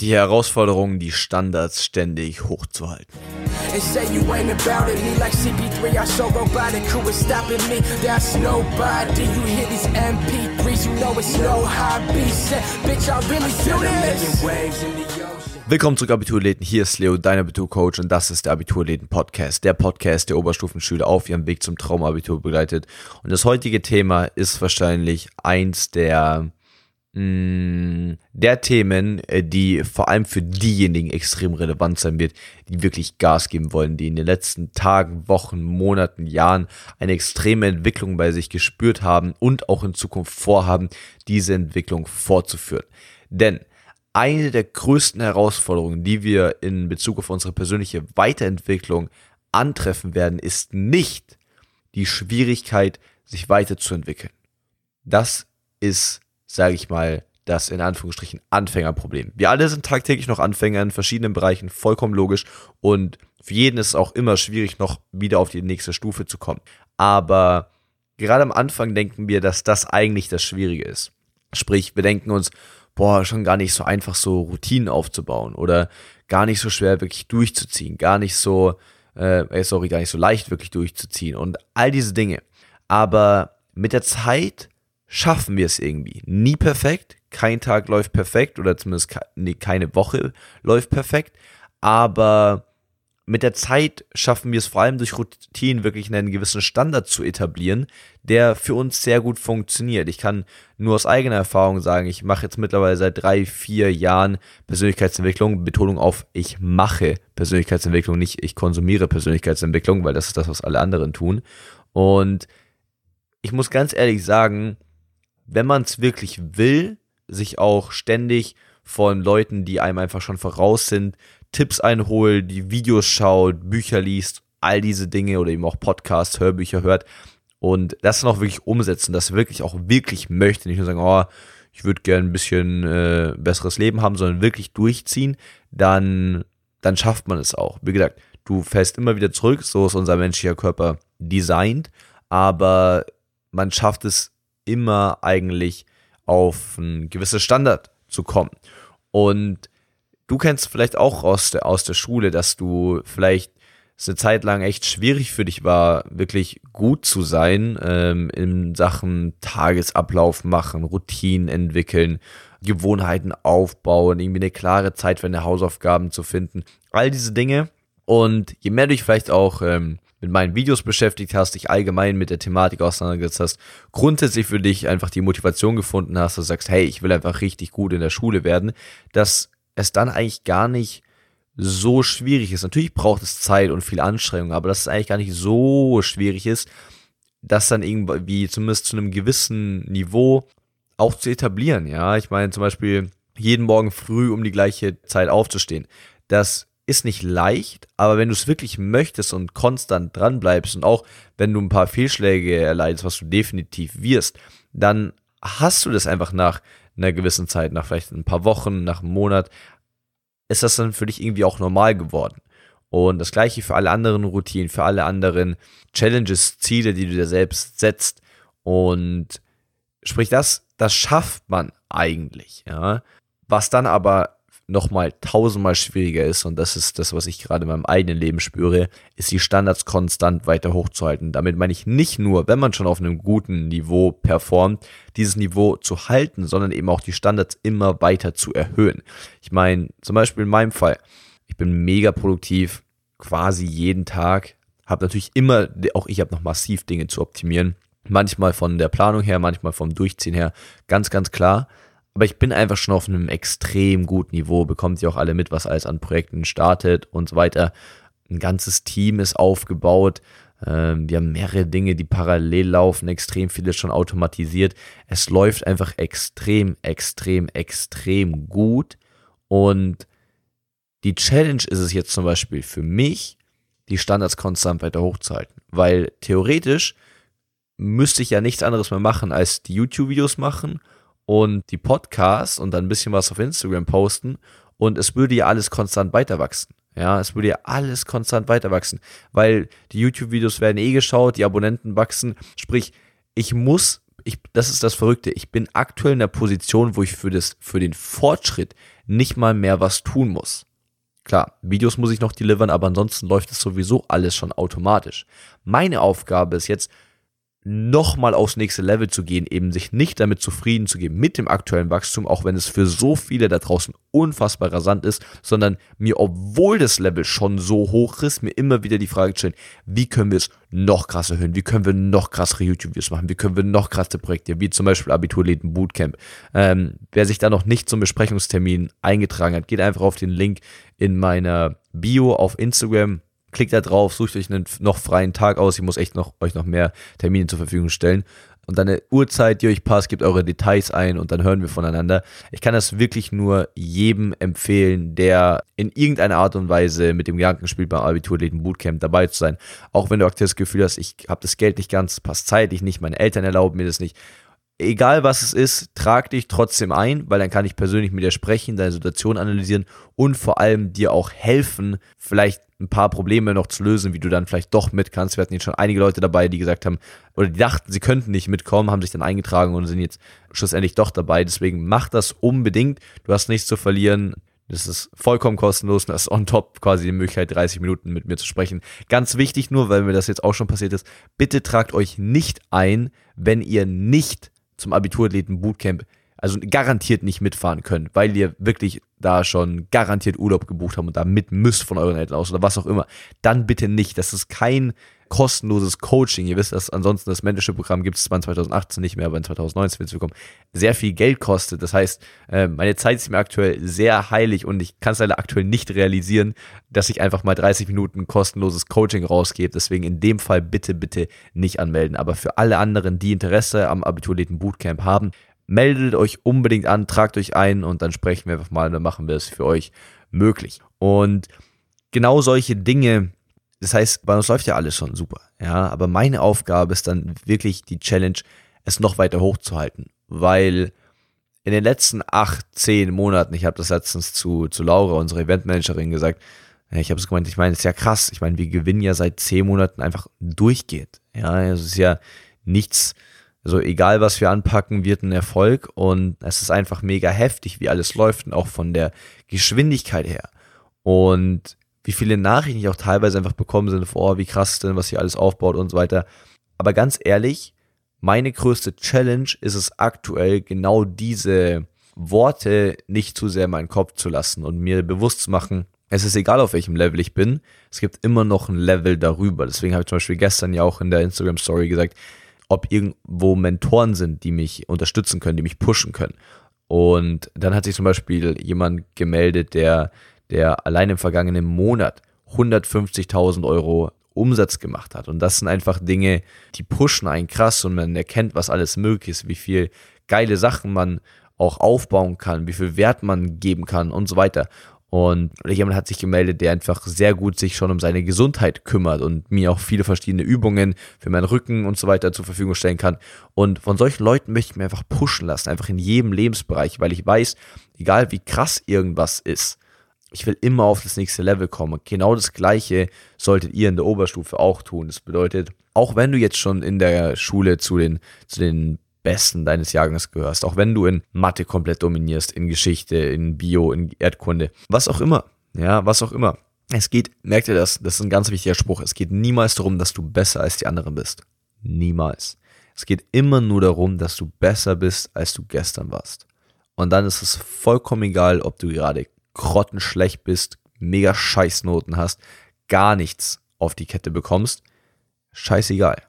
[0.00, 3.14] die Herausforderung, die Standards ständig hochzuhalten.
[15.68, 16.66] Willkommen zurück, Abiturläden.
[16.66, 19.62] Hier ist Leo, dein Abiturcoach, und das ist der Abiturläden Podcast.
[19.64, 22.86] Der Podcast, der Oberstufenschüler auf ihrem Weg zum Traumabitur begleitet.
[23.22, 26.50] Und das heutige Thema ist wahrscheinlich eins der
[27.12, 32.34] der Themen, äh, die vor allem für diejenigen extrem relevant sein wird,
[32.68, 36.68] die wirklich Gas geben wollen, die in den letzten Tagen, Wochen, Monaten, Jahren
[37.00, 40.88] eine extreme Entwicklung bei sich gespürt haben und auch in Zukunft vorhaben,
[41.26, 42.86] diese Entwicklung fortzuführen.
[43.28, 43.58] Denn
[44.12, 49.10] eine der größten Herausforderungen, die wir in Bezug auf unsere persönliche Weiterentwicklung
[49.50, 51.38] antreffen werden, ist nicht
[51.96, 54.32] die Schwierigkeit, sich weiterzuentwickeln.
[55.04, 55.46] Das
[55.80, 56.20] ist
[56.54, 59.32] sage ich mal, das in Anführungsstrichen Anfängerproblem.
[59.34, 62.44] Wir alle sind tagtäglich noch Anfänger in verschiedenen Bereichen, vollkommen logisch.
[62.80, 66.38] Und für jeden ist es auch immer schwierig, noch wieder auf die nächste Stufe zu
[66.38, 66.60] kommen.
[66.96, 67.70] Aber
[68.18, 71.12] gerade am Anfang denken wir, dass das eigentlich das Schwierige ist.
[71.52, 72.50] Sprich, wir denken uns,
[72.94, 75.88] boah, schon gar nicht so einfach, so Routinen aufzubauen oder
[76.28, 78.74] gar nicht so schwer wirklich durchzuziehen, gar nicht so,
[79.14, 82.42] äh, sorry, gar nicht so leicht wirklich durchzuziehen und all diese Dinge.
[82.88, 84.68] Aber mit der Zeit
[85.12, 86.22] schaffen wir es irgendwie.
[86.24, 89.18] Nie perfekt, kein Tag läuft perfekt oder zumindest
[89.58, 91.36] keine Woche läuft perfekt,
[91.80, 92.66] aber
[93.26, 97.22] mit der Zeit schaffen wir es vor allem durch Routinen wirklich einen gewissen Standard zu
[97.24, 97.86] etablieren,
[98.22, 100.08] der für uns sehr gut funktioniert.
[100.08, 100.44] Ich kann
[100.78, 105.64] nur aus eigener Erfahrung sagen, ich mache jetzt mittlerweile seit drei, vier Jahren Persönlichkeitsentwicklung.
[105.64, 110.80] Betonung auf, ich mache Persönlichkeitsentwicklung, nicht ich konsumiere Persönlichkeitsentwicklung, weil das ist das, was alle
[110.80, 111.42] anderen tun.
[111.92, 112.48] Und
[113.42, 114.76] ich muss ganz ehrlich sagen,
[115.50, 116.98] wenn man es wirklich will,
[117.28, 121.16] sich auch ständig von Leuten, die einem einfach schon voraus sind,
[121.52, 126.82] Tipps einholt, die Videos schaut, Bücher liest, all diese Dinge oder eben auch Podcasts, Hörbücher
[126.82, 127.04] hört
[127.58, 131.24] und das dann auch wirklich umsetzen, das wirklich auch wirklich möchte, nicht nur sagen, oh,
[131.72, 135.36] ich würde gerne ein bisschen äh, besseres Leben haben, sondern wirklich durchziehen,
[135.70, 136.44] dann,
[136.80, 137.78] dann schafft man es auch.
[137.82, 141.90] Wie gesagt, du fällst immer wieder zurück, so ist unser menschlicher Körper designt,
[142.28, 143.04] aber
[143.50, 144.32] man schafft es
[144.64, 145.86] immer eigentlich
[146.26, 148.50] auf ein gewisses Standard zu kommen.
[149.10, 149.68] Und
[150.26, 153.52] du kennst vielleicht auch aus der, aus der Schule, dass du vielleicht
[154.06, 159.34] eine Zeit lang echt schwierig für dich war, wirklich gut zu sein ähm, in Sachen
[159.40, 162.18] Tagesablauf machen, Routinen entwickeln,
[162.62, 166.64] Gewohnheiten aufbauen, irgendwie eine klare Zeit für deine Hausaufgaben zu finden.
[166.92, 167.68] All diese Dinge.
[168.06, 172.16] Und je mehr du dich vielleicht auch ähm, mit meinen Videos beschäftigt hast, dich allgemein
[172.16, 173.58] mit der Thematik auseinandergesetzt hast,
[173.92, 177.40] grundsätzlich für dich einfach die Motivation gefunden hast, dass du sagst, hey, ich will einfach
[177.40, 178.72] richtig gut in der Schule werden,
[179.12, 181.02] dass es dann eigentlich gar nicht
[181.56, 182.62] so schwierig ist.
[182.62, 186.46] Natürlich braucht es Zeit und viel Anstrengung, aber dass es eigentlich gar nicht so schwierig
[186.46, 186.68] ist,
[187.42, 190.46] das dann irgendwie zumindest zu einem gewissen Niveau
[190.96, 191.86] auch zu etablieren.
[191.86, 195.86] Ja, ich meine zum Beispiel jeden Morgen früh um die gleiche Zeit aufzustehen.
[196.28, 200.84] Das ist nicht leicht, aber wenn du es wirklich möchtest und konstant dran bleibst und
[200.84, 201.04] auch
[201.38, 204.36] wenn du ein paar Fehlschläge erleidest, was du definitiv wirst,
[204.72, 206.60] dann hast du das einfach nach
[206.96, 209.50] einer gewissen Zeit, nach vielleicht ein paar Wochen, nach einem Monat,
[210.48, 212.42] ist das dann für dich irgendwie auch normal geworden.
[212.88, 215.54] Und das gleiche für alle anderen Routinen, für alle anderen
[215.92, 218.20] Challenges, Ziele, die du dir selbst setzt.
[218.64, 219.40] Und
[220.02, 223.04] sprich, das, das schafft man eigentlich, ja.
[223.46, 224.39] Was dann aber
[224.70, 228.40] nochmal tausendmal schwieriger ist, und das ist das, was ich gerade in meinem eigenen Leben
[228.40, 231.32] spüre, ist die Standards konstant weiter hochzuhalten.
[231.32, 234.86] Damit meine ich nicht nur, wenn man schon auf einem guten Niveau performt,
[235.16, 239.02] dieses Niveau zu halten, sondern eben auch die Standards immer weiter zu erhöhen.
[239.42, 240.98] Ich meine, zum Beispiel in meinem Fall,
[241.46, 242.82] ich bin mega produktiv,
[243.18, 244.54] quasi jeden Tag,
[244.86, 247.76] habe natürlich immer, auch ich habe noch massiv Dinge zu optimieren.
[248.08, 250.52] Manchmal von der Planung her, manchmal vom Durchziehen her,
[250.88, 251.68] ganz, ganz klar.
[252.14, 255.50] Aber ich bin einfach schon auf einem extrem guten Niveau, bekommt ihr auch alle mit,
[255.50, 257.72] was alles an Projekten startet und so weiter.
[258.28, 260.20] Ein ganzes Team ist aufgebaut.
[260.66, 264.74] Ähm, wir haben mehrere Dinge, die parallel laufen, extrem viele schon automatisiert.
[265.06, 268.98] Es läuft einfach extrem, extrem, extrem gut.
[269.48, 270.06] Und
[271.04, 273.38] die Challenge ist es jetzt zum Beispiel für mich,
[273.88, 275.56] die Standards konstant weiter hochzuhalten.
[275.68, 276.94] Weil theoretisch
[277.76, 280.80] müsste ich ja nichts anderes mehr machen, als die YouTube-Videos machen
[281.30, 284.36] und die Podcasts und dann ein bisschen was auf Instagram posten
[284.78, 286.74] und es würde ja alles konstant weiter wachsen.
[286.96, 288.98] Ja, es würde ja alles konstant weiter wachsen,
[289.30, 292.34] weil die YouTube-Videos werden eh geschaut, die Abonnenten wachsen.
[292.56, 292.92] Sprich,
[293.36, 297.12] ich muss, ich, das ist das Verrückte, ich bin aktuell in der Position, wo ich
[297.12, 298.74] für, das, für den Fortschritt
[299.06, 300.66] nicht mal mehr was tun muss.
[301.22, 305.26] Klar, Videos muss ich noch delivern, aber ansonsten läuft es sowieso alles schon automatisch.
[305.62, 306.90] Meine Aufgabe ist jetzt,
[307.62, 311.46] nochmal aufs nächste Level zu gehen, eben sich nicht damit zufrieden zu geben mit dem
[311.46, 316.18] aktuellen Wachstum, auch wenn es für so viele da draußen unfassbar rasant ist, sondern mir,
[316.18, 319.54] obwohl das Level schon so hoch ist, mir immer wieder die Frage stellen,
[319.84, 323.34] wie können wir es noch krasser hören, wie können wir noch krassere YouTube-Videos machen, wie
[323.34, 326.16] können wir noch krasse Projekte, wie zum Beispiel Abiturläden Bootcamp.
[326.54, 330.60] Ähm, wer sich da noch nicht zum Besprechungstermin eingetragen hat, geht einfach auf den Link
[330.96, 333.20] in meiner Bio auf Instagram,
[333.52, 335.78] Klickt da drauf, sucht euch einen noch freien Tag aus.
[335.78, 338.24] Ich muss echt noch, euch noch mehr Termine zur Verfügung stellen.
[338.66, 341.68] Und dann eine Uhrzeit, die euch passt, gebt eure Details ein und dann hören wir
[341.68, 342.22] voneinander.
[342.52, 347.36] Ich kann das wirklich nur jedem empfehlen, der in irgendeiner Art und Weise mit dem
[347.36, 349.56] Gedanken spielt, beim Abiturläden Bootcamp dabei zu sein.
[349.92, 352.80] Auch wenn du aktuell das Gefühl hast, ich habe das Geld nicht ganz, passt zeitlich
[352.80, 354.16] nicht, meine Eltern erlauben mir das nicht
[354.80, 358.30] egal was es ist, trag dich trotzdem ein, weil dann kann ich persönlich mit dir
[358.30, 359.84] sprechen, deine Situation analysieren
[360.16, 364.30] und vor allem dir auch helfen, vielleicht ein paar Probleme noch zu lösen, wie du
[364.30, 365.36] dann vielleicht doch mit kannst.
[365.36, 366.98] Wir hatten jetzt schon einige Leute dabei, die gesagt haben,
[367.36, 370.18] oder die dachten, sie könnten nicht mitkommen, haben sich dann eingetragen und sind jetzt
[370.50, 371.44] schlussendlich doch dabei.
[371.44, 372.98] Deswegen mach das unbedingt.
[373.24, 374.34] Du hast nichts zu verlieren.
[374.68, 378.26] Das ist vollkommen kostenlos und das ist on top quasi die Möglichkeit, 30 Minuten mit
[378.26, 378.80] mir zu sprechen.
[379.08, 381.04] Ganz wichtig nur, weil mir das jetzt auch schon passiert ist,
[381.36, 386.04] bitte tragt euch nicht ein, wenn ihr nicht zum Abiturathleten Bootcamp
[386.36, 391.16] also garantiert nicht mitfahren könnt, weil ihr wirklich da schon garantiert Urlaub gebucht habt und
[391.16, 393.06] da mit müsst von euren Eltern aus oder was auch immer,
[393.42, 394.16] dann bitte nicht.
[394.16, 394.94] Das ist kein
[395.30, 396.46] kostenloses Coaching.
[396.46, 399.44] Ihr wisst, dass ansonsten das Mentorship-Programm gibt es zwar in 2018 nicht mehr, aber in
[399.44, 400.34] 2019 wird es bekommen,
[400.72, 401.82] sehr viel Geld kostet.
[401.82, 405.38] Das heißt, äh, meine Zeit ist mir aktuell sehr heilig und ich kann es leider
[405.38, 406.54] aktuell nicht realisieren,
[406.90, 409.70] dass ich einfach mal 30 Minuten kostenloses Coaching rausgebe.
[409.70, 412.16] Deswegen in dem Fall bitte, bitte nicht anmelden.
[412.16, 415.30] Aber für alle anderen, die Interesse am Abiturläden Bootcamp haben,
[415.68, 419.02] meldet euch unbedingt an, tragt euch ein und dann sprechen wir einfach mal und dann
[419.02, 419.92] machen wir es für euch
[420.32, 420.80] möglich.
[420.98, 421.46] Und
[422.10, 423.30] genau solche Dinge,
[423.80, 427.34] das heißt, bei uns läuft ja alles schon super, ja, aber meine Aufgabe ist dann
[427.44, 428.38] wirklich die Challenge,
[428.84, 430.92] es noch weiter hochzuhalten, weil
[431.64, 436.10] in den letzten acht, zehn Monaten, ich habe das letztens zu, zu Laura, unserer Eventmanagerin,
[436.10, 436.40] gesagt,
[436.92, 439.14] ich habe es gemeint, ich meine, es ist ja krass, ich meine, wir gewinnen ja
[439.14, 442.18] seit zehn Monaten einfach durchgeht, ja, es ist ja
[442.64, 443.14] nichts,
[443.62, 447.88] also egal, was wir anpacken, wird ein Erfolg und es ist einfach mega heftig, wie
[447.88, 449.12] alles läuft und auch von der
[449.48, 450.48] Geschwindigkeit her.
[451.02, 454.96] Und wie viele Nachrichten ich auch teilweise einfach bekommen sind, vor, oh, wie krass denn,
[454.96, 456.26] was hier alles aufbaut und so weiter.
[456.78, 457.74] Aber ganz ehrlich,
[458.20, 464.14] meine größte Challenge ist es aktuell, genau diese Worte nicht zu sehr in meinen Kopf
[464.14, 467.60] zu lassen und mir bewusst zu machen, es ist egal, auf welchem Level ich bin,
[467.90, 469.64] es gibt immer noch ein Level darüber.
[469.64, 472.16] Deswegen habe ich zum Beispiel gestern ja auch in der Instagram Story gesagt,
[472.68, 476.34] ob irgendwo Mentoren sind, die mich unterstützen können, die mich pushen können.
[476.88, 480.10] Und dann hat sich zum Beispiel jemand gemeldet, der,
[480.50, 485.28] der allein im vergangenen Monat 150.000 Euro Umsatz gemacht hat.
[485.28, 486.42] Und das sind einfach Dinge,
[486.74, 489.90] die pushen einen krass und man erkennt, was alles möglich ist, wie viel
[490.28, 491.20] geile Sachen man
[491.58, 494.68] auch aufbauen kann, wie viel Wert man geben kann und so weiter.
[495.10, 499.20] Und jemand hat sich gemeldet, der einfach sehr gut sich schon um seine Gesundheit kümmert
[499.20, 502.96] und mir auch viele verschiedene Übungen für meinen Rücken und so weiter zur Verfügung stellen
[502.96, 503.18] kann.
[503.54, 507.12] Und von solchen Leuten möchte ich mir einfach pushen lassen, einfach in jedem Lebensbereich, weil
[507.12, 507.56] ich weiß,
[507.98, 509.80] egal wie krass irgendwas ist,
[510.32, 512.00] ich will immer auf das nächste Level kommen.
[512.04, 515.08] Genau das Gleiche solltet ihr in der Oberstufe auch tun.
[515.08, 519.64] Das bedeutet, auch wenn du jetzt schon in der Schule zu den, zu den Besten
[519.64, 524.10] deines Jahrgangs gehörst, auch wenn du in Mathe komplett dominierst, in Geschichte, in Bio, in
[524.18, 525.44] Erdkunde, was auch immer,
[525.76, 526.58] ja, was auch immer.
[526.92, 529.98] Es geht, merkt ihr das, das ist ein ganz wichtiger Spruch, es geht niemals darum,
[529.98, 531.42] dass du besser als die anderen bist.
[531.82, 532.58] Niemals.
[532.96, 536.46] Es geht immer nur darum, dass du besser bist, als du gestern warst.
[536.96, 539.26] Und dann ist es vollkommen egal, ob du gerade
[539.60, 542.40] grottenschlecht bist, mega Scheißnoten hast,
[542.88, 544.82] gar nichts auf die Kette bekommst.
[545.52, 546.22] Scheißegal.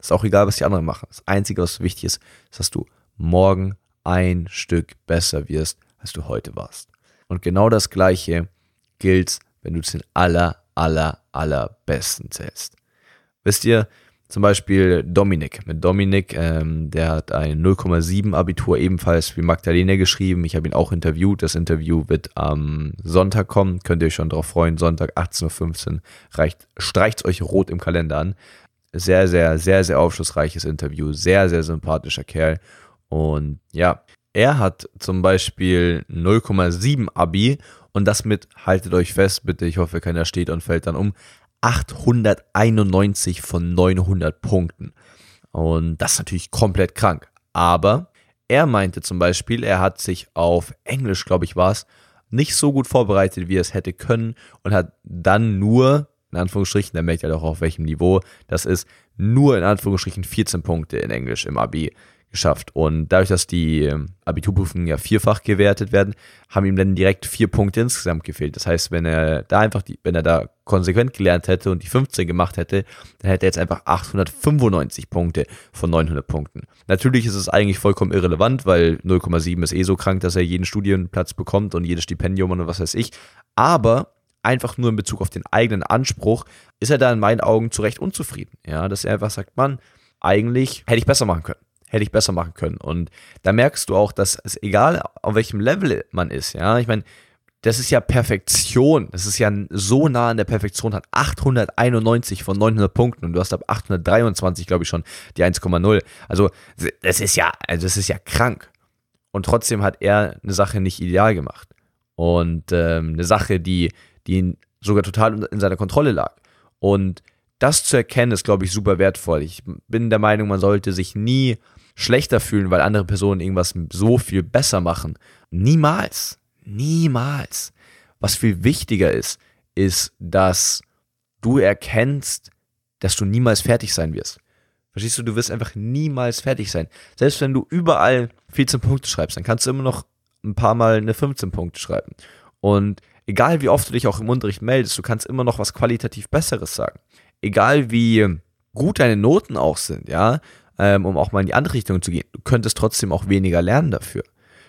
[0.00, 1.06] Ist auch egal, was die anderen machen.
[1.08, 2.20] Das Einzige, was wichtig ist,
[2.50, 2.86] ist, dass du
[3.16, 6.88] morgen ein Stück besser wirst, als du heute warst.
[7.28, 8.48] Und genau das Gleiche
[8.98, 12.74] gilt, wenn du zu den aller, aller, allerbesten zählst.
[13.44, 13.88] Wisst ihr,
[14.32, 15.66] zum Beispiel Dominik.
[15.66, 20.44] Mit Dominik, ähm, der hat ein 0,7 Abitur ebenfalls wie Magdalena geschrieben.
[20.44, 21.42] Ich habe ihn auch interviewt.
[21.42, 23.80] Das Interview wird am Sonntag kommen.
[23.80, 24.78] Könnt ihr euch schon darauf freuen.
[24.78, 26.00] Sonntag 18.15 Uhr.
[26.32, 28.34] Reicht, streicht's euch rot im Kalender an
[28.92, 31.12] sehr, sehr, sehr, sehr aufschlussreiches Interview.
[31.12, 32.58] Sehr, sehr sympathischer Kerl.
[33.08, 37.58] Und ja, er hat zum Beispiel 0,7 Abi
[37.92, 41.12] und das mit, haltet euch fest, bitte, ich hoffe, keiner steht und fällt dann um,
[41.62, 44.92] 891 von 900 Punkten.
[45.50, 47.30] Und das ist natürlich komplett krank.
[47.52, 48.10] Aber
[48.48, 51.86] er meinte zum Beispiel, er hat sich auf Englisch, glaube ich, war es,
[52.30, 56.92] nicht so gut vorbereitet, wie er es hätte können und hat dann nur, in Anführungsstrichen,
[56.94, 61.10] da merkt er doch auf welchem Niveau das ist, nur in Anführungsstrichen 14 Punkte in
[61.10, 61.92] Englisch im Abi
[62.32, 62.74] geschafft.
[62.74, 66.14] Und dadurch, dass die ähm, Abiturprüfungen ja vierfach gewertet werden,
[66.48, 68.56] haben ihm dann direkt vier Punkte insgesamt gefehlt.
[68.56, 71.88] Das heißt, wenn er da einfach, die, wenn er da konsequent gelernt hätte und die
[71.88, 72.84] 15 gemacht hätte,
[73.18, 76.62] dann hätte er jetzt einfach 895 Punkte von 900 Punkten.
[76.88, 80.64] Natürlich ist es eigentlich vollkommen irrelevant, weil 0,7 ist eh so krank, dass er jeden
[80.64, 83.10] Studienplatz bekommt und jedes Stipendium und was weiß ich.
[83.54, 86.46] Aber einfach nur in Bezug auf den eigenen Anspruch
[86.80, 88.56] ist er da in meinen Augen zu Recht unzufrieden.
[88.66, 89.78] Ja, dass er einfach sagt, Mann,
[90.20, 91.60] eigentlich hätte ich besser machen können
[91.92, 92.78] hätte ich besser machen können.
[92.78, 93.10] Und
[93.42, 97.04] da merkst du auch, dass es egal, auf welchem Level man ist, ja, ich meine,
[97.60, 99.08] das ist ja Perfektion.
[99.12, 103.40] Das ist ja so nah an der Perfektion, hat 891 von 900 Punkten und du
[103.40, 105.04] hast ab 823, glaube ich, schon
[105.36, 106.02] die 1,0.
[106.28, 106.50] Also,
[107.02, 108.68] das ist ja, also das ist ja krank.
[109.30, 111.68] Und trotzdem hat er eine Sache nicht ideal gemacht.
[112.16, 113.92] Und ähm, eine Sache, die,
[114.26, 116.34] die sogar total in seiner Kontrolle lag.
[116.80, 117.22] Und
[117.60, 119.42] das zu erkennen, ist, glaube ich, super wertvoll.
[119.42, 121.58] Ich bin der Meinung, man sollte sich nie
[121.94, 125.18] schlechter fühlen, weil andere Personen irgendwas so viel besser machen.
[125.50, 126.38] Niemals.
[126.64, 127.72] Niemals.
[128.20, 129.40] Was viel wichtiger ist,
[129.74, 130.82] ist, dass
[131.40, 132.50] du erkennst,
[133.00, 134.38] dass du niemals fertig sein wirst.
[134.92, 136.86] Verstehst du, du wirst einfach niemals fertig sein.
[137.16, 140.06] Selbst wenn du überall 14 Punkte schreibst, dann kannst du immer noch
[140.44, 142.12] ein paar Mal eine 15 Punkte schreiben.
[142.60, 145.72] Und egal wie oft du dich auch im Unterricht meldest, du kannst immer noch was
[145.72, 147.00] qualitativ Besseres sagen.
[147.40, 148.38] Egal wie
[148.74, 150.40] gut deine Noten auch sind, ja,
[150.78, 152.24] ähm, um auch mal in die andere Richtung zu gehen.
[152.32, 154.22] Du könntest trotzdem auch weniger lernen dafür.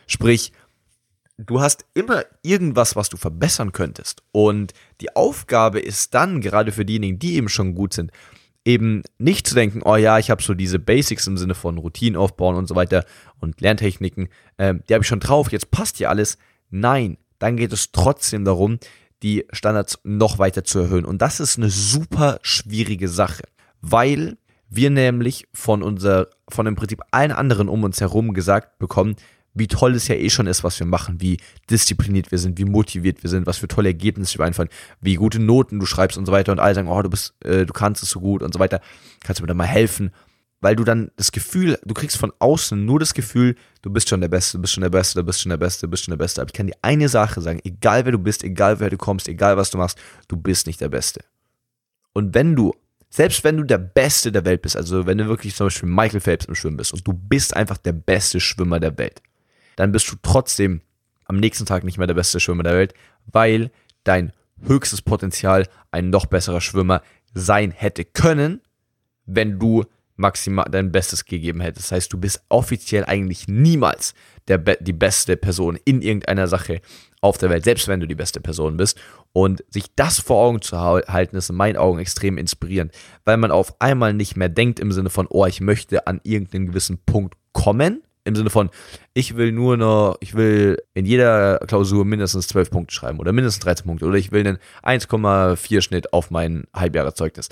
[0.07, 0.51] Sprich,
[1.37, 4.23] du hast immer irgendwas, was du verbessern könntest.
[4.31, 8.11] Und die Aufgabe ist dann, gerade für diejenigen, die eben schon gut sind,
[8.65, 12.15] eben nicht zu denken, oh ja, ich habe so diese Basics im Sinne von Routinen
[12.15, 13.05] aufbauen und so weiter
[13.39, 16.37] und Lerntechniken, ähm, die habe ich schon drauf, jetzt passt hier alles.
[16.69, 18.79] Nein, dann geht es trotzdem darum,
[19.21, 21.05] die Standards noch weiter zu erhöhen.
[21.05, 23.43] Und das ist eine super schwierige Sache,
[23.81, 24.37] weil
[24.75, 29.15] wir nämlich von unser, von im Prinzip allen anderen um uns herum gesagt bekommen,
[29.53, 31.37] wie toll es ja eh schon ist, was wir machen, wie
[31.69, 35.39] diszipliniert wir sind, wie motiviert wir sind, was für tolle Ergebnisse wir einfallen, wie gute
[35.39, 38.01] Noten du schreibst und so weiter und alle sagen, oh, du bist, äh, du kannst
[38.01, 38.81] es so gut und so weiter,
[39.23, 40.11] kannst du mir da mal helfen,
[40.63, 44.21] weil du dann das Gefühl, du kriegst von außen nur das Gefühl, du bist schon
[44.21, 46.13] der Beste, du bist schon der Beste, du bist schon der Beste, du bist schon
[46.13, 46.41] der Beste.
[46.41, 49.27] Aber ich kann dir eine Sache sagen, egal wer du bist, egal wer du kommst,
[49.27, 49.99] egal was du machst,
[50.29, 51.19] du bist nicht der Beste.
[52.13, 52.73] Und wenn du
[53.13, 56.19] selbst wenn du der Beste der Welt bist, also wenn du wirklich zum Beispiel Michael
[56.19, 59.21] Phelps im Schwimmen bist und du bist einfach der beste Schwimmer der Welt,
[59.75, 60.81] dann bist du trotzdem
[61.25, 62.95] am nächsten Tag nicht mehr der beste Schwimmer der Welt,
[63.27, 63.69] weil
[64.03, 67.03] dein höchstes Potenzial ein noch besserer Schwimmer
[67.35, 68.61] sein hätte können,
[69.27, 71.87] wenn du maximal dein Bestes gegeben hättest.
[71.87, 74.13] Das heißt, du bist offiziell eigentlich niemals
[74.47, 76.81] der, die beste Person in irgendeiner Sache
[77.21, 78.99] auf der Welt, selbst wenn du die beste Person bist.
[79.31, 82.91] Und sich das vor Augen zu halten, ist in meinen Augen extrem inspirierend,
[83.25, 86.67] weil man auf einmal nicht mehr denkt im Sinne von, oh, ich möchte an irgendeinen
[86.67, 88.03] gewissen Punkt kommen.
[88.25, 88.69] Im Sinne von,
[89.13, 93.63] ich will nur noch, ich will in jeder Klausur mindestens 12 Punkte schreiben oder mindestens
[93.63, 97.49] 13 Punkte oder ich will einen 1,4 Schnitt auf mein Halbjahreszeugnis.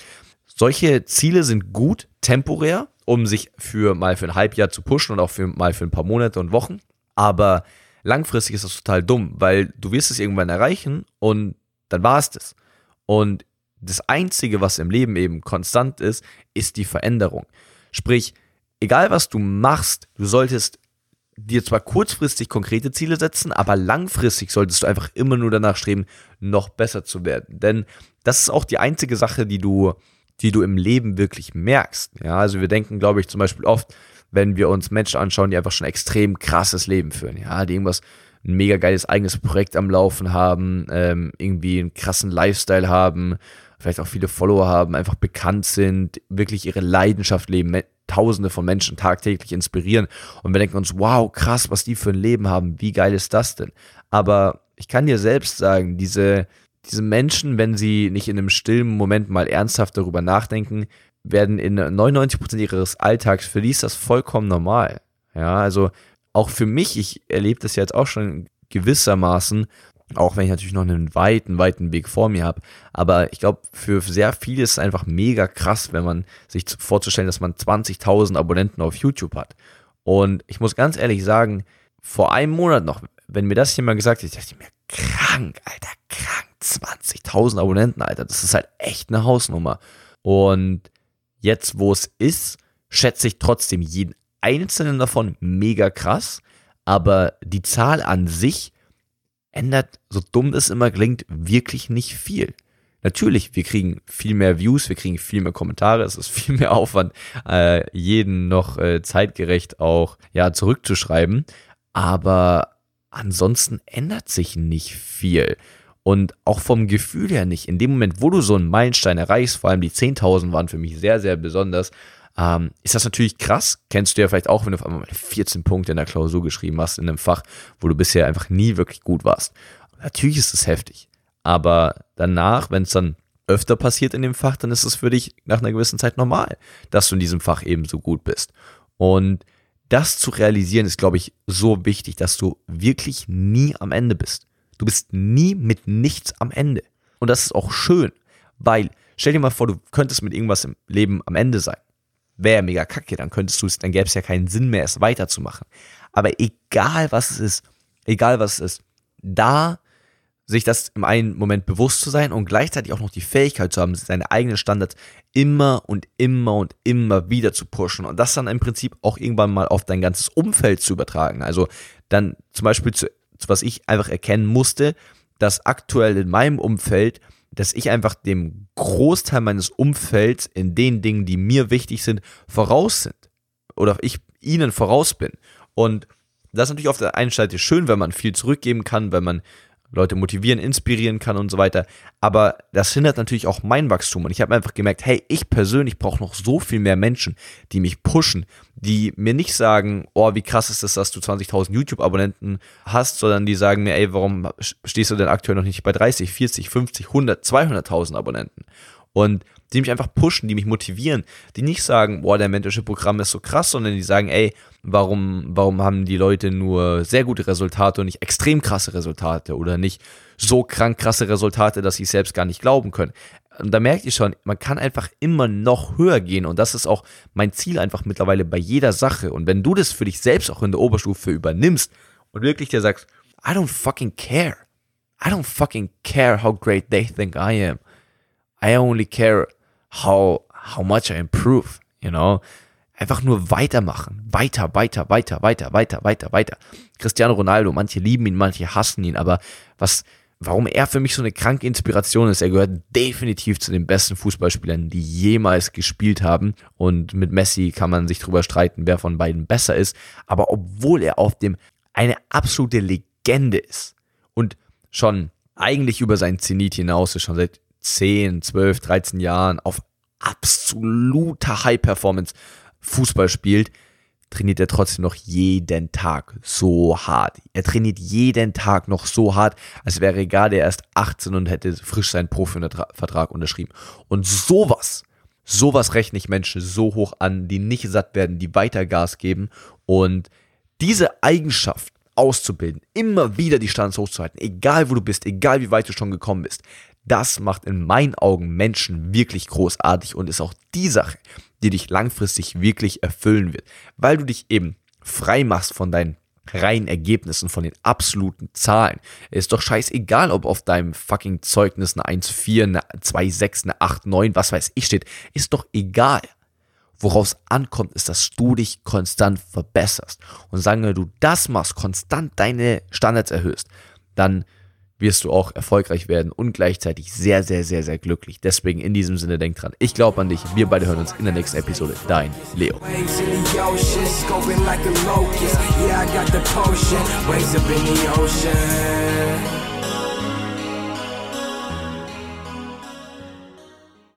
[0.61, 5.19] Solche Ziele sind gut, temporär, um sich für mal für ein Halbjahr zu pushen und
[5.19, 6.77] auch für mal für ein paar Monate und Wochen.
[7.15, 7.63] Aber
[8.03, 11.55] langfristig ist das total dumm, weil du wirst es irgendwann erreichen und
[11.89, 12.55] dann war es das.
[13.07, 13.43] Und
[13.79, 17.47] das Einzige, was im Leben eben konstant ist, ist die Veränderung.
[17.91, 18.35] Sprich,
[18.79, 20.77] egal was du machst, du solltest
[21.37, 26.05] dir zwar kurzfristig konkrete Ziele setzen, aber langfristig solltest du einfach immer nur danach streben,
[26.39, 27.59] noch besser zu werden.
[27.59, 27.85] Denn
[28.23, 29.93] das ist auch die einzige Sache, die du,
[30.41, 32.13] die du im Leben wirklich merkst.
[32.23, 33.93] Ja, also wir denken, glaube ich, zum Beispiel oft,
[34.31, 38.01] wenn wir uns Menschen anschauen, die einfach schon extrem krasses Leben führen, ja, die irgendwas,
[38.43, 43.37] ein mega geiles eigenes Projekt am Laufen haben, ähm, irgendwie einen krassen Lifestyle haben,
[43.77, 48.97] vielleicht auch viele Follower haben, einfach bekannt sind, wirklich ihre Leidenschaft leben, Tausende von Menschen
[48.97, 50.07] tagtäglich inspirieren
[50.43, 53.33] und wir denken uns, wow, krass, was die für ein Leben haben, wie geil ist
[53.33, 53.71] das denn?
[54.09, 56.47] Aber ich kann dir selbst sagen, diese,
[56.89, 60.87] diese Menschen, wenn sie nicht in einem stillen Moment mal ernsthaft darüber nachdenken,
[61.23, 65.01] werden in 99% ihres Alltags, für die ist das vollkommen normal.
[65.35, 65.91] Ja, also
[66.33, 69.67] auch für mich, ich erlebe das jetzt auch schon gewissermaßen,
[70.15, 72.61] auch wenn ich natürlich noch einen weiten, weiten Weg vor mir habe.
[72.93, 77.27] Aber ich glaube, für sehr viele ist es einfach mega krass, wenn man sich vorzustellen,
[77.27, 79.55] dass man 20.000 Abonnenten auf YouTube hat.
[80.03, 81.63] Und ich muss ganz ehrlich sagen,
[82.01, 85.91] vor einem Monat noch, wenn mir das jemand gesagt hätte, dachte ich mir, krank, Alter,
[86.09, 89.79] krank, 20.000 Abonnenten, Alter, das ist halt echt eine Hausnummer.
[90.21, 90.91] Und
[91.41, 96.41] Jetzt, wo es ist, schätze ich trotzdem jeden einzelnen davon mega krass,
[96.85, 98.71] aber die Zahl an sich
[99.51, 102.53] ändert, so dumm es immer klingt, wirklich nicht viel.
[103.01, 106.73] Natürlich, wir kriegen viel mehr Views, wir kriegen viel mehr Kommentare, es ist viel mehr
[106.73, 107.11] Aufwand,
[107.47, 111.45] äh, jeden noch äh, zeitgerecht auch ja zurückzuschreiben.
[111.93, 112.77] Aber
[113.09, 115.57] ansonsten ändert sich nicht viel.
[116.03, 117.67] Und auch vom Gefühl her nicht.
[117.67, 120.79] In dem Moment, wo du so einen Meilenstein erreichst, vor allem die 10.000 waren für
[120.79, 121.91] mich sehr, sehr besonders,
[122.37, 123.83] ähm, ist das natürlich krass.
[123.89, 126.79] Kennst du ja vielleicht auch, wenn du auf einmal 14 Punkte in der Klausur geschrieben
[126.81, 127.43] hast, in einem Fach,
[127.79, 129.53] wo du bisher einfach nie wirklich gut warst.
[130.01, 131.07] Natürlich ist es heftig.
[131.43, 133.15] Aber danach, wenn es dann
[133.47, 136.57] öfter passiert in dem Fach, dann ist es für dich nach einer gewissen Zeit normal,
[136.89, 138.53] dass du in diesem Fach eben so gut bist.
[138.97, 139.45] Und
[139.89, 144.47] das zu realisieren ist, glaube ich, so wichtig, dass du wirklich nie am Ende bist.
[144.81, 146.81] Du bist nie mit nichts am Ende.
[147.19, 148.11] Und das ist auch schön,
[148.57, 151.77] weil stell dir mal vor, du könntest mit irgendwas im Leben am Ende sein.
[152.35, 154.99] Wäre mega kacke, dann könntest du es, dann gäbe es ja keinen Sinn mehr, es
[154.99, 155.67] weiterzumachen.
[156.13, 157.63] Aber egal was es ist,
[158.05, 158.83] egal was es ist,
[159.21, 159.77] da
[160.47, 163.81] sich das im einen Moment bewusst zu sein und gleichzeitig auch noch die Fähigkeit zu
[163.81, 164.95] haben, seine eigenen Standards
[165.31, 169.53] immer und immer und immer wieder zu pushen und das dann im Prinzip auch irgendwann
[169.53, 171.43] mal auf dein ganzes Umfeld zu übertragen.
[171.43, 171.67] Also
[172.09, 173.05] dann zum Beispiel zu,
[173.49, 174.95] was ich einfach erkennen musste,
[175.39, 177.19] dass aktuell in meinem Umfeld,
[177.51, 183.03] dass ich einfach dem Großteil meines Umfelds in den Dingen, die mir wichtig sind, voraus
[183.03, 183.15] sind.
[183.75, 185.31] Oder ich ihnen voraus bin.
[185.73, 186.07] Und
[186.51, 189.41] das ist natürlich auf der einen Seite schön, wenn man viel zurückgeben kann, wenn man
[189.91, 191.85] Leute motivieren, inspirieren kann und so weiter.
[192.21, 194.25] Aber das hindert natürlich auch mein Wachstum.
[194.25, 197.35] Und ich habe einfach gemerkt, hey, ich persönlich brauche noch so viel mehr Menschen,
[197.71, 198.45] die mich pushen,
[198.81, 203.45] die mir nicht sagen, oh, wie krass ist es, dass du 20.000 YouTube-Abonnenten hast, sondern
[203.45, 207.07] die sagen mir, ey, warum stehst du denn aktuell noch nicht bei 30, 40, 50,
[207.07, 208.65] 100, 200.000 Abonnenten?
[209.13, 211.23] Und die mich einfach pushen, die mich motivieren,
[211.55, 215.81] die nicht sagen, boah, der Mentorship-Programm ist so krass, sondern die sagen, ey, warum, warum
[215.81, 220.01] haben die Leute nur sehr gute Resultate und nicht extrem krasse Resultate oder nicht
[220.37, 223.13] so krank krasse Resultate, dass sie es selbst gar nicht glauben können.
[223.59, 226.87] Und da merkt ihr schon, man kann einfach immer noch höher gehen und das ist
[226.87, 229.31] auch mein Ziel einfach mittlerweile bei jeder Sache.
[229.31, 231.91] Und wenn du das für dich selbst auch in der Oberstufe übernimmst
[232.31, 233.07] und wirklich dir sagst,
[233.45, 234.55] I don't fucking care.
[235.23, 237.79] I don't fucking care how great they think I am.
[238.63, 239.47] I only care
[239.91, 242.41] how, how much I improve, you know?
[242.95, 244.21] Einfach nur weitermachen.
[244.29, 246.57] Weiter, weiter, weiter, weiter, weiter, weiter, weiter.
[246.99, 249.39] Cristiano Ronaldo, manche lieben ihn, manche hassen ihn, aber
[249.79, 250.03] was,
[250.39, 254.15] warum er für mich so eine kranke Inspiration ist, er gehört definitiv zu den besten
[254.15, 256.55] Fußballspielern, die jemals gespielt haben.
[256.77, 259.95] Und mit Messi kann man sich drüber streiten, wer von beiden besser ist.
[260.27, 261.57] Aber obwohl er auf dem
[261.93, 263.95] eine absolute Legende ist
[264.33, 264.57] und
[264.89, 269.81] schon eigentlich über seinen Zenit hinaus ist, schon seit 10, 12, 13 Jahren auf
[270.19, 272.33] absoluter High-Performance
[272.79, 273.71] Fußball spielt,
[274.29, 277.37] trainiert er trotzdem noch jeden Tag so hart.
[277.53, 282.11] Er trainiert jeden Tag noch so hart, als wäre gerade erst 18 und hätte frisch
[282.11, 283.71] seinen Profi-Vertrag unterschrieben.
[284.07, 285.03] Und sowas,
[285.43, 289.49] sowas rechne ich Menschen so hoch an, die nicht satt werden, die weiter Gas geben
[289.85, 290.29] und
[290.79, 295.87] diese Eigenschaft auszubilden, immer wieder die Standards hochzuhalten, egal wo du bist, egal wie weit
[295.87, 296.63] du schon gekommen bist,
[297.03, 301.17] das macht in meinen Augen Menschen wirklich großartig und ist auch die Sache,
[301.63, 303.65] die dich langfristig wirklich erfüllen wird,
[303.97, 306.17] weil du dich eben frei machst von deinen
[306.53, 308.99] reinen Ergebnissen, von den absoluten Zahlen.
[309.29, 314.51] Ist doch scheißegal, ob auf deinem fucking Zeugnis eine 1,4, eine 2,6, eine 8,9, was
[314.51, 315.05] weiß ich steht.
[315.33, 316.21] Ist doch egal.
[316.97, 320.19] Worauf es ankommt, ist, dass du dich konstant verbesserst.
[320.49, 323.67] Und sagen wir, du das machst, konstant deine Standards erhöhst,
[324.15, 324.45] dann
[325.01, 328.39] wirst du auch erfolgreich werden und gleichzeitig sehr, sehr, sehr, sehr glücklich.
[328.39, 329.73] Deswegen in diesem Sinne denk dran.
[329.79, 330.39] Ich glaube an dich.
[330.55, 331.95] Wir beide hören uns in der nächsten Episode.
[332.07, 332.79] Dein Leo.
[339.41, 339.60] Yeah,